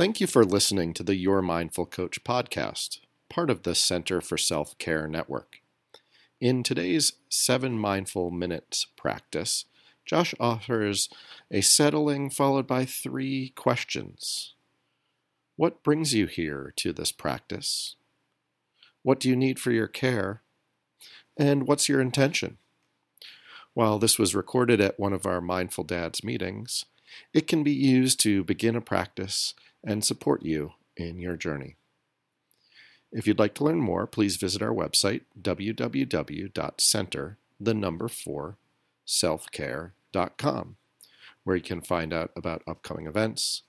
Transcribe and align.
Thank 0.00 0.18
you 0.18 0.26
for 0.26 0.46
listening 0.46 0.94
to 0.94 1.02
the 1.02 1.14
Your 1.14 1.42
Mindful 1.42 1.84
Coach 1.84 2.24
podcast, 2.24 3.00
part 3.28 3.50
of 3.50 3.64
the 3.64 3.74
Center 3.74 4.22
for 4.22 4.38
Self 4.38 4.78
Care 4.78 5.06
Network. 5.06 5.60
In 6.40 6.62
today's 6.62 7.12
seven 7.28 7.78
mindful 7.78 8.30
minutes 8.30 8.86
practice, 8.96 9.66
Josh 10.06 10.34
offers 10.40 11.10
a 11.50 11.60
settling 11.60 12.30
followed 12.30 12.66
by 12.66 12.86
three 12.86 13.50
questions. 13.50 14.54
What 15.56 15.82
brings 15.82 16.14
you 16.14 16.24
here 16.24 16.72
to 16.76 16.94
this 16.94 17.12
practice? 17.12 17.96
What 19.02 19.20
do 19.20 19.28
you 19.28 19.36
need 19.36 19.58
for 19.58 19.70
your 19.70 19.86
care? 19.86 20.40
And 21.36 21.68
what's 21.68 21.90
your 21.90 22.00
intention? 22.00 22.56
While 23.74 23.98
this 23.98 24.18
was 24.18 24.34
recorded 24.34 24.80
at 24.80 24.98
one 24.98 25.12
of 25.12 25.26
our 25.26 25.42
Mindful 25.42 25.84
Dads 25.84 26.24
meetings, 26.24 26.86
it 27.34 27.46
can 27.46 27.62
be 27.62 27.72
used 27.72 28.18
to 28.20 28.42
begin 28.42 28.76
a 28.76 28.80
practice 28.80 29.52
and 29.84 30.04
support 30.04 30.42
you 30.42 30.72
in 30.96 31.18
your 31.18 31.36
journey. 31.36 31.76
If 33.12 33.26
you'd 33.26 33.38
like 33.38 33.54
to 33.54 33.64
learn 33.64 33.80
more, 33.80 34.06
please 34.06 34.36
visit 34.36 34.62
our 34.62 34.72
website, 34.72 35.22
www.center, 35.40 37.38
the 37.58 37.74
number 37.74 38.08
4, 38.08 38.56
selfcare.com, 39.06 40.76
where 41.44 41.56
you 41.56 41.62
can 41.62 41.80
find 41.80 42.12
out 42.12 42.30
about 42.36 42.62
upcoming 42.68 43.06
events, 43.06 43.62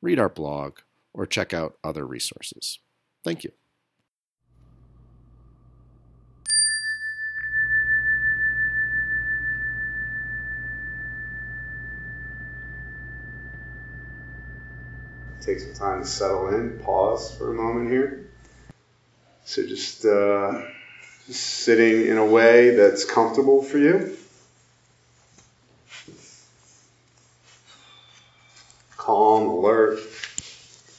read 0.00 0.20
our 0.20 0.28
blog, 0.28 0.78
or 1.12 1.26
check 1.26 1.52
out 1.52 1.76
other 1.82 2.06
resources. 2.06 2.78
Thank 3.24 3.42
you. 3.42 3.52
Take 15.44 15.60
some 15.60 15.74
time 15.74 16.02
to 16.02 16.06
settle 16.08 16.48
in, 16.48 16.78
pause 16.78 17.34
for 17.36 17.50
a 17.50 17.54
moment 17.54 17.90
here. 17.90 18.30
So 19.44 19.66
just, 19.66 20.04
uh, 20.06 20.62
just 21.26 21.42
sitting 21.42 22.06
in 22.06 22.16
a 22.16 22.24
way 22.24 22.70
that's 22.76 23.04
comfortable 23.04 23.62
for 23.62 23.78
you. 23.78 24.16
Calm, 28.96 29.48
alert. 29.48 29.98
If 29.98 30.94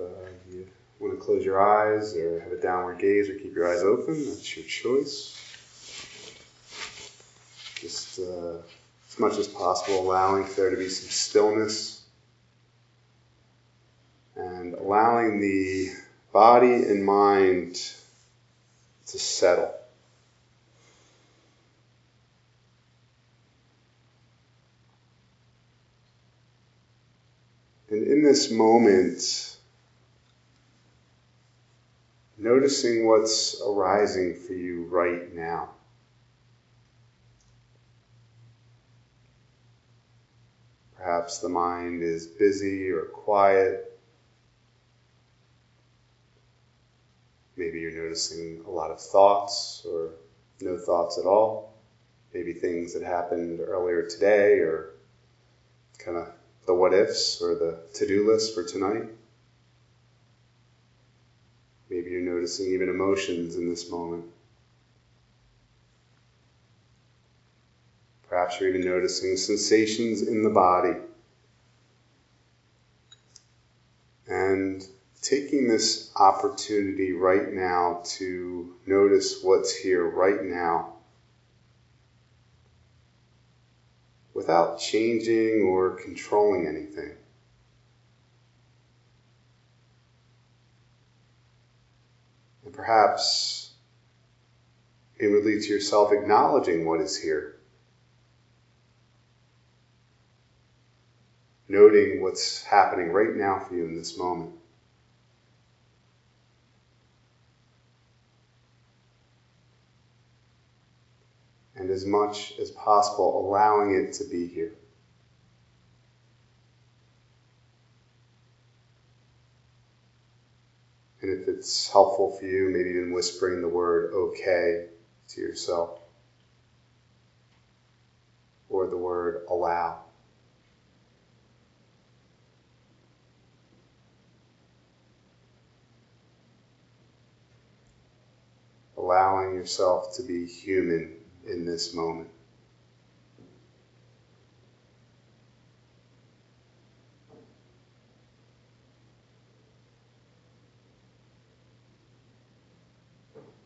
uh, 0.00 0.02
you 0.50 0.66
want 0.98 1.16
to 1.16 1.24
close 1.24 1.44
your 1.44 1.60
eyes 1.60 2.16
or 2.16 2.40
have 2.40 2.50
a 2.50 2.60
downward 2.60 2.98
gaze 2.98 3.30
or 3.30 3.34
keep 3.34 3.54
your 3.54 3.72
eyes 3.72 3.84
open, 3.84 4.24
that's 4.28 4.56
your 4.56 4.66
choice. 4.66 5.36
Just 7.76 8.18
uh, 8.18 8.58
as 9.08 9.18
much 9.20 9.38
as 9.38 9.46
possible, 9.46 10.00
allowing 10.00 10.46
there 10.56 10.70
to 10.70 10.76
be 10.76 10.88
some 10.88 11.10
stillness 11.10 11.99
allowing 14.80 15.40
the 15.40 15.90
body 16.32 16.72
and 16.72 17.04
mind 17.04 17.74
to 19.06 19.18
settle. 19.18 19.74
And 27.90 28.06
in 28.06 28.22
this 28.22 28.50
moment, 28.50 29.56
noticing 32.38 33.06
what's 33.06 33.60
arising 33.60 34.36
for 34.46 34.52
you 34.52 34.84
right 34.84 35.34
now. 35.34 35.70
Perhaps 40.96 41.38
the 41.38 41.48
mind 41.48 42.02
is 42.02 42.26
busy 42.26 42.90
or 42.90 43.06
quiet. 43.06 43.89
Maybe 47.60 47.80
you're 47.80 48.02
noticing 48.02 48.64
a 48.66 48.70
lot 48.70 48.90
of 48.90 48.98
thoughts 48.98 49.84
or 49.86 50.12
no 50.62 50.78
thoughts 50.78 51.18
at 51.18 51.26
all. 51.26 51.74
Maybe 52.32 52.54
things 52.54 52.94
that 52.94 53.02
happened 53.02 53.60
earlier 53.60 54.02
today 54.02 54.60
or 54.60 54.92
kind 55.98 56.16
of 56.16 56.28
the 56.66 56.72
what 56.72 56.94
ifs 56.94 57.42
or 57.42 57.54
the 57.56 57.78
to 57.96 58.06
do 58.06 58.26
list 58.26 58.54
for 58.54 58.64
tonight. 58.64 59.10
Maybe 61.90 62.12
you're 62.12 62.22
noticing 62.22 62.72
even 62.72 62.88
emotions 62.88 63.56
in 63.56 63.68
this 63.68 63.90
moment. 63.90 64.24
Perhaps 68.26 68.58
you're 68.58 68.70
even 68.70 68.86
noticing 68.86 69.36
sensations 69.36 70.22
in 70.22 70.42
the 70.42 70.48
body. 70.48 70.94
And 74.26 74.86
taking 75.30 75.68
this 75.68 76.10
opportunity 76.16 77.12
right 77.12 77.52
now 77.52 78.00
to 78.02 78.74
notice 78.84 79.40
what's 79.42 79.72
here 79.72 80.04
right 80.04 80.42
now 80.42 80.94
without 84.34 84.80
changing 84.80 85.62
or 85.62 85.92
controlling 86.02 86.66
anything. 86.66 87.14
And 92.64 92.74
perhaps 92.74 93.70
it 95.16 95.28
would 95.28 95.44
lead 95.44 95.62
to 95.62 95.68
yourself 95.68 96.10
acknowledging 96.12 96.86
what 96.86 97.00
is 97.00 97.16
here. 97.16 97.54
Noting 101.68 102.20
what's 102.20 102.64
happening 102.64 103.12
right 103.12 103.36
now 103.36 103.60
for 103.60 103.76
you 103.76 103.84
in 103.84 103.94
this 103.94 104.18
moment. 104.18 104.54
And 111.80 111.88
as 111.90 112.04
much 112.04 112.52
as 112.60 112.70
possible 112.70 113.48
allowing 113.48 113.94
it 113.94 114.12
to 114.12 114.24
be 114.24 114.46
here. 114.46 114.74
And 121.22 121.30
if 121.30 121.48
it's 121.48 121.90
helpful 121.90 122.36
for 122.38 122.44
you, 122.44 122.68
maybe 122.68 122.90
even 122.90 123.12
whispering 123.12 123.62
the 123.62 123.68
word 123.68 124.12
okay 124.12 124.88
to 125.28 125.40
yourself 125.40 125.98
or 128.68 128.86
the 128.86 128.98
word 128.98 129.46
allow. 129.48 130.00
Allowing 138.98 139.54
yourself 139.54 140.16
to 140.16 140.22
be 140.22 140.44
human 140.44 141.19
in 141.46 141.64
this 141.64 141.94
moment. 141.94 142.30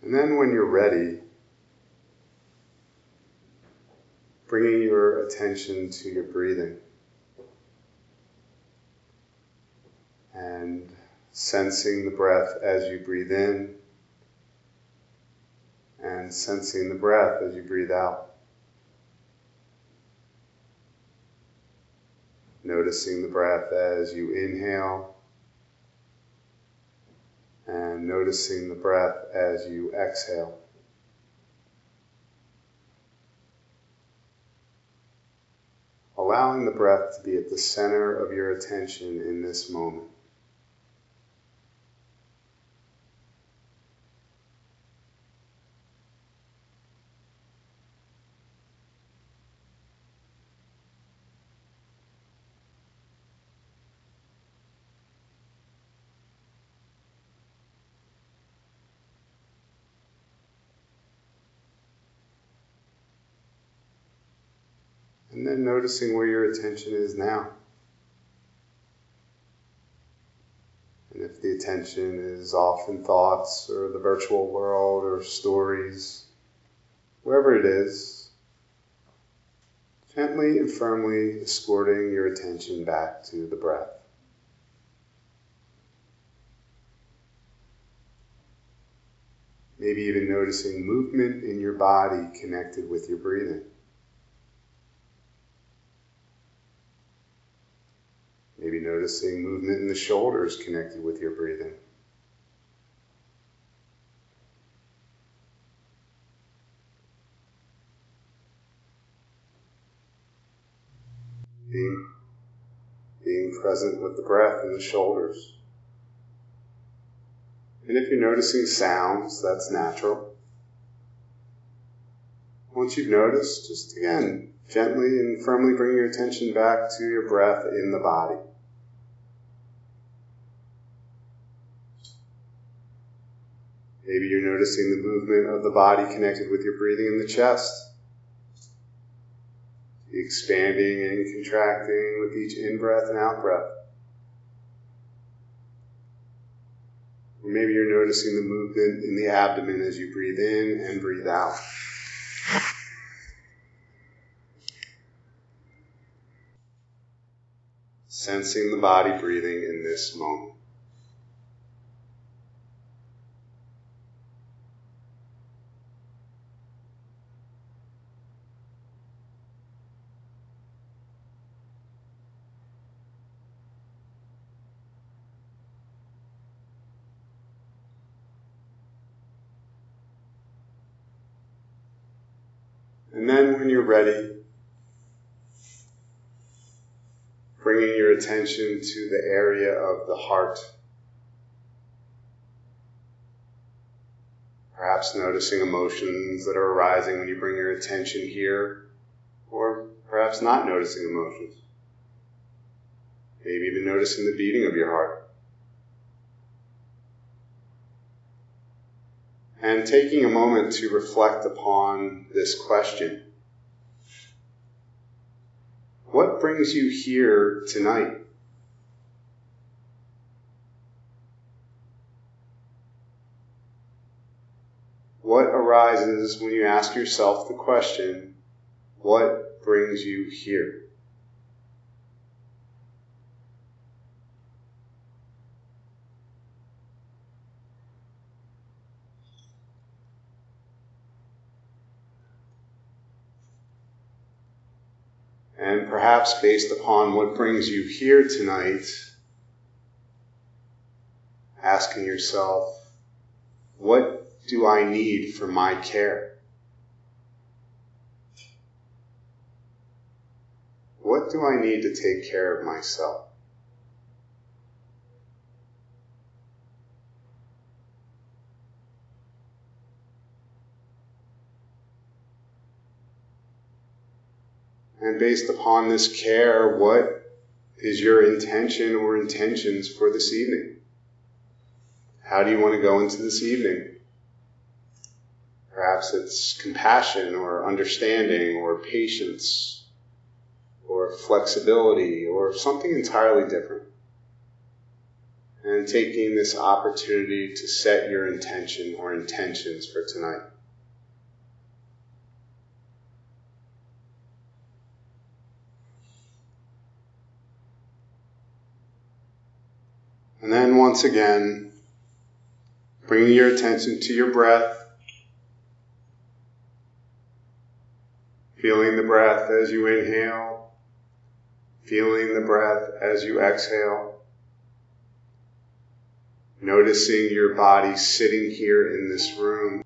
And 0.03 0.15
then 0.15 0.37
when 0.37 0.51
you're 0.51 0.67
ready, 0.67 1.21
bringing 4.47 4.83
your 4.83 5.27
attention 5.27 5.91
to 5.91 6.11
your 6.11 6.25
breathing 6.25 6.77
and 10.35 10.91
sensing 11.33 12.05
the 12.05 12.11
breath 12.11 12.63
as 12.63 12.89
you 12.89 12.99
breathe 12.99 13.33
in 13.33 13.75
and 16.25 16.33
sensing 16.33 16.89
the 16.89 16.95
breath 16.95 17.43
as 17.43 17.55
you 17.55 17.63
breathe 17.63 17.91
out. 17.91 18.31
Noticing 22.63 23.21
the 23.21 23.29
breath 23.29 23.71
as 23.71 24.15
you 24.15 24.33
inhale 24.33 25.17
and 27.67 28.09
noticing 28.09 28.71
the 28.71 28.75
breath 28.75 29.17
as 29.35 29.67
you 29.69 29.93
exhale. 29.93 30.59
Allowing 36.17 36.65
the 36.65 36.71
breath 36.71 37.19
to 37.19 37.23
be 37.23 37.37
at 37.37 37.51
the 37.51 37.59
center 37.59 38.17
of 38.17 38.33
your 38.33 38.53
attention 38.53 39.21
in 39.21 39.43
this 39.43 39.69
moment. 39.69 40.14
And 65.45 65.53
then 65.53 65.65
noticing 65.67 66.17
where 66.17 66.27
your 66.27 66.51
attention 66.51 66.95
is 66.95 67.19
now. 67.19 67.51
And 71.13 71.23
if 71.23 71.43
the 71.43 71.53
attention 71.53 72.19
is 72.19 72.55
off 72.55 72.89
in 72.89 73.05
thoughts 73.05 73.69
or 73.69 73.91
the 73.91 73.99
virtual 73.99 74.51
world 74.51 75.05
or 75.05 75.23
stories, 75.23 76.25
wherever 77.25 77.55
it 77.55 77.67
is, 77.67 78.31
gently 80.15 80.57
and 80.57 80.73
firmly 80.73 81.43
escorting 81.43 82.11
your 82.11 82.29
attention 82.29 82.87
back 82.87 83.25
to 83.25 83.47
the 83.47 83.57
breath. 83.57 83.91
Maybe 89.79 90.05
even 90.05 90.27
noticing 90.27 90.87
movement 90.87 91.45
in 91.45 91.61
your 91.61 91.75
body 91.75 92.29
connected 92.41 92.89
with 92.89 93.11
your 93.11 93.19
breathing. 93.19 93.65
Maybe 98.65 98.81
noticing 99.05 99.43
movement 99.43 99.83
in 99.83 99.87
the 99.87 99.95
shoulders 99.95 100.57
connected 100.57 101.05
with 101.05 101.21
your 101.21 101.33
breathing. 101.33 101.75
Being, 111.71 112.09
being 113.23 113.59
present 113.61 114.01
with 114.01 114.17
the 114.17 114.23
breath 114.23 114.65
in 114.65 114.73
the 114.73 114.81
shoulders. 114.81 115.53
And 117.87 117.99
if 117.99 118.09
you're 118.09 118.21
noticing 118.21 118.65
sounds, 118.65 119.43
that's 119.43 119.71
natural. 119.71 120.35
Once 122.75 122.97
you've 122.97 123.11
noticed, 123.11 123.69
just 123.69 123.99
again, 123.99 124.55
gently 124.71 125.09
and 125.09 125.45
firmly 125.45 125.77
bring 125.77 125.95
your 125.95 126.07
attention 126.07 126.55
back 126.55 126.89
to 126.97 127.05
your 127.05 127.29
breath 127.29 127.67
in 127.67 127.91
the 127.91 127.99
body. 127.99 128.37
Maybe 134.07 134.27
you're 134.27 134.53
noticing 134.53 134.91
the 134.91 135.09
movement 135.09 135.49
of 135.49 135.63
the 135.63 135.71
body 135.71 136.05
connected 136.13 136.51
with 136.51 136.63
your 136.63 136.77
breathing 136.77 137.07
in 137.07 137.19
the 137.19 137.27
chest. 137.27 137.73
Expanding 140.13 141.05
and 141.05 141.35
contracting 141.35 142.19
with 142.21 142.37
each 142.37 142.59
in 142.59 142.79
breath 142.79 143.09
and 143.09 143.19
out 143.19 143.41
breath. 143.41 143.65
Or 147.43 147.51
maybe 147.51 147.73
you're 147.73 147.99
noticing 147.99 148.37
the 148.37 148.43
movement 148.43 149.05
in 149.05 149.17
the 149.17 149.29
abdomen 149.29 149.81
as 149.81 149.99
you 149.99 150.13
breathe 150.13 150.39
in 150.39 150.85
and 150.87 151.01
breathe 151.01 151.27
out. 151.27 151.57
Sensing 158.09 158.71
the 158.71 158.77
body 158.77 159.19
breathing 159.19 159.65
in 159.65 159.83
this 159.83 160.15
moment. 160.17 160.55
And 183.15 183.29
then 183.29 183.61
when 183.61 183.71
you're 183.71 183.83
ready, 183.83 184.31
bringing 187.63 187.97
your 187.97 188.13
attention 188.13 188.81
to 188.83 189.09
the 189.09 189.23
area 189.25 189.73
of 189.73 190.09
the 190.09 190.17
heart. 190.17 190.59
Perhaps 194.77 195.15
noticing 195.15 195.61
emotions 195.61 196.45
that 196.45 196.57
are 196.57 196.73
arising 196.73 197.21
when 197.21 197.29
you 197.29 197.39
bring 197.39 197.57
your 197.57 197.71
attention 197.73 198.29
here, 198.29 198.89
or 199.49 199.87
perhaps 200.11 200.43
not 200.43 200.67
noticing 200.67 201.05
emotions. 201.05 201.55
Maybe 203.45 203.67
even 203.67 203.85
noticing 203.85 204.27
the 204.27 204.37
beating 204.37 204.67
of 204.67 204.75
your 204.75 204.91
heart. 204.91 205.24
And 209.65 209.87
taking 209.87 210.27
a 210.27 210.29
moment 210.29 210.75
to 210.75 210.91
reflect 210.91 211.47
upon 211.47 212.27
this 212.35 212.55
question. 212.67 213.23
What 216.05 216.39
brings 216.39 216.75
you 216.75 216.91
here 216.91 217.65
tonight? 217.67 218.19
What 225.23 225.47
arises 225.47 226.43
when 226.43 226.53
you 226.53 226.67
ask 226.67 226.95
yourself 226.95 227.49
the 227.49 227.55
question, 227.55 228.37
What 228.99 229.63
brings 229.63 230.05
you 230.05 230.29
here? 230.29 230.84
And 245.65 245.89
perhaps 245.89 246.43
based 246.43 246.71
upon 246.71 247.15
what 247.15 247.37
brings 247.37 247.71
you 247.71 247.85
here 247.85 248.29
tonight, 248.29 248.85
asking 251.63 252.05
yourself, 252.05 252.87
what 253.79 254.47
do 254.47 254.67
I 254.67 254.85
need 254.85 255.33
for 255.33 255.47
my 255.47 255.75
care? 255.77 256.37
What 261.01 261.31
do 261.31 261.43
I 261.43 261.59
need 261.65 261.81
to 261.81 261.95
take 261.95 262.31
care 262.31 262.59
of 262.59 262.67
myself? 262.67 263.29
And 275.05 275.19
based 275.19 275.51
upon 275.51 275.91
this 275.91 276.19
care, 276.23 276.79
what 276.79 277.31
is 277.77 278.01
your 278.01 278.33
intention 278.33 278.97
or 278.97 279.19
intentions 279.19 279.87
for 279.87 280.11
this 280.11 280.33
evening? 280.33 280.79
How 282.23 282.43
do 282.43 282.51
you 282.51 282.59
want 282.59 282.75
to 282.75 282.81
go 282.81 283.01
into 283.01 283.21
this 283.21 283.43
evening? 283.43 283.97
Perhaps 285.71 286.15
it's 286.15 286.55
compassion 286.55 287.35
or 287.35 287.67
understanding 287.67 288.57
or 288.57 288.79
patience 288.79 289.85
or 290.89 291.13
flexibility 291.19 292.25
or 292.25 292.55
something 292.55 292.91
entirely 292.91 293.47
different. 293.47 293.83
And 295.65 295.87
taking 295.87 296.35
this 296.35 296.57
opportunity 296.57 297.53
to 297.53 297.69
set 297.69 298.09
your 298.09 298.33
intention 298.33 298.95
or 298.99 299.13
intentions 299.13 299.87
for 299.87 300.03
tonight. 300.07 300.41
And 310.45 310.53
then 310.53 310.77
once 310.77 311.05
again, 311.05 311.73
bringing 313.07 313.33
your 313.33 313.55
attention 313.55 313.99
to 314.01 314.13
your 314.13 314.31
breath, 314.31 314.77
feeling 318.61 318.95
the 318.97 319.05
breath 319.05 319.51
as 319.51 319.71
you 319.71 319.87
inhale, 319.87 320.71
feeling 321.85 322.35
the 322.35 322.43
breath 322.43 322.91
as 323.01 323.25
you 323.25 323.41
exhale, 323.41 324.21
noticing 326.61 327.31
your 327.31 327.55
body 327.55 327.97
sitting 327.97 328.51
here 328.51 328.99
in 328.99 329.09
this 329.09 329.39
room 329.39 329.83